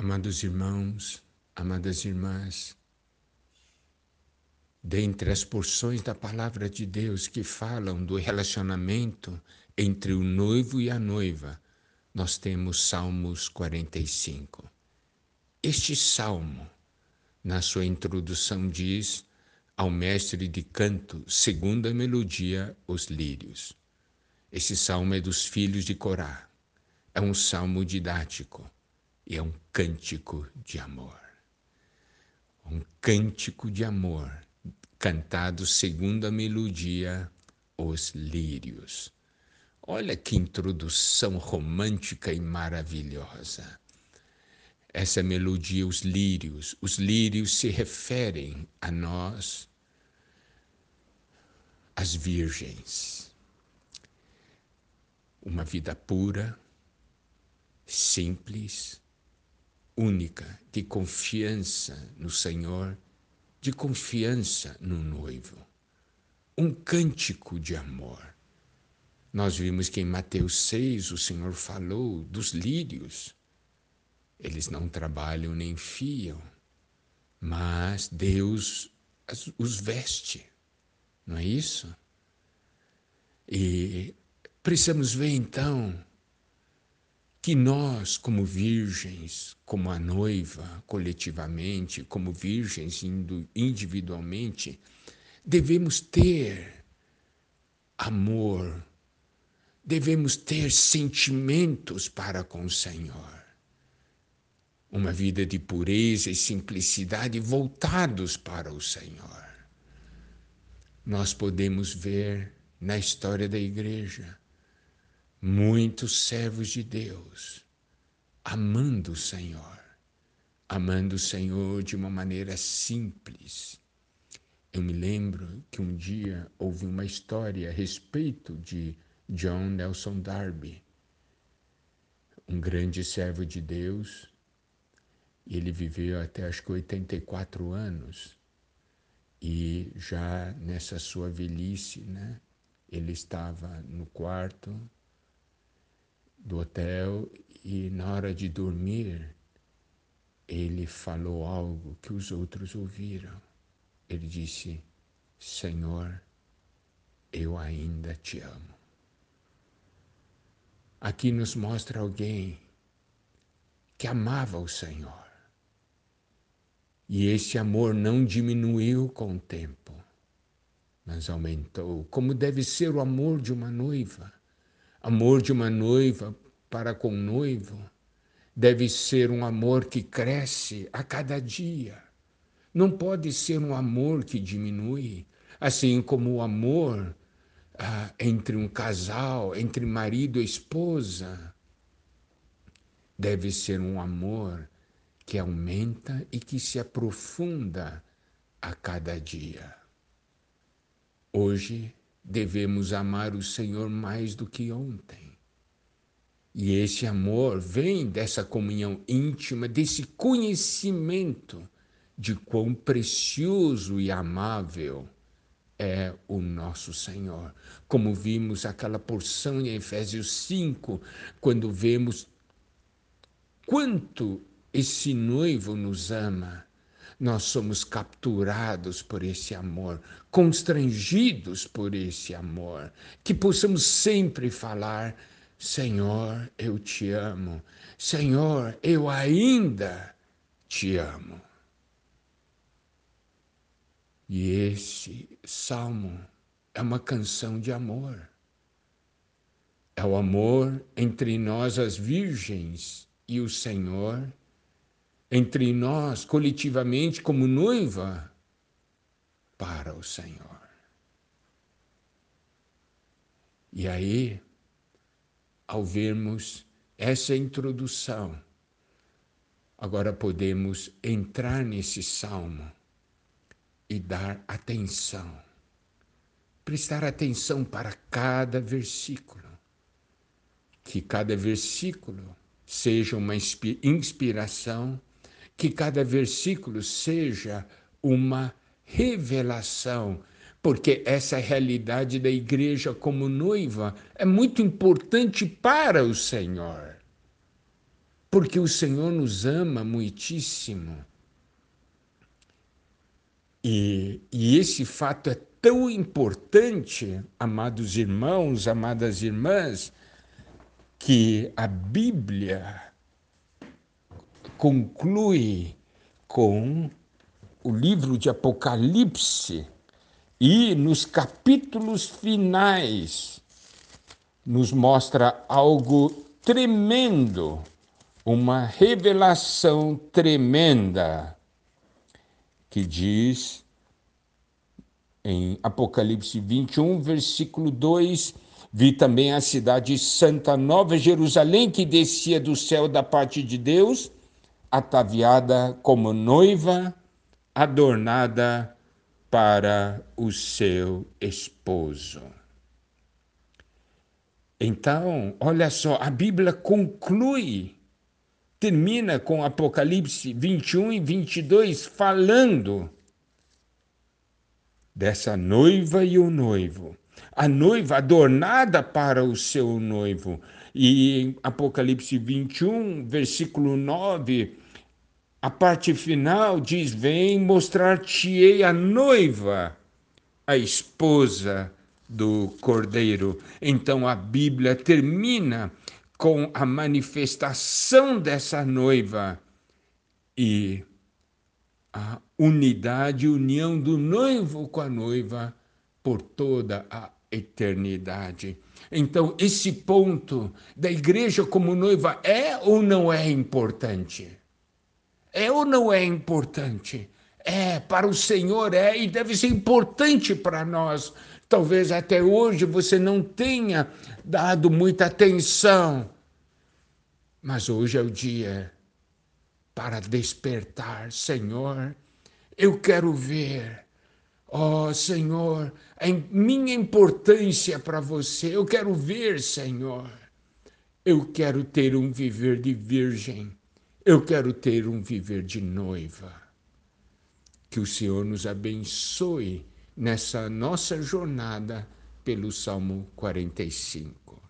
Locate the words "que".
7.26-7.42, 40.16-40.34, 69.88-70.00, 87.48-87.54, 125.70-125.80, 136.64-136.72, 152.00-152.12, 163.98-164.06, 179.84-180.02, 184.24-184.40, 195.24-195.38, 196.40-196.58, 204.46-204.70, 233.24-233.34, 280.82-281.02, 285.58-285.70, 310.98-311.52, 332.68-332.84, 341.70-341.84, 437.68-437.78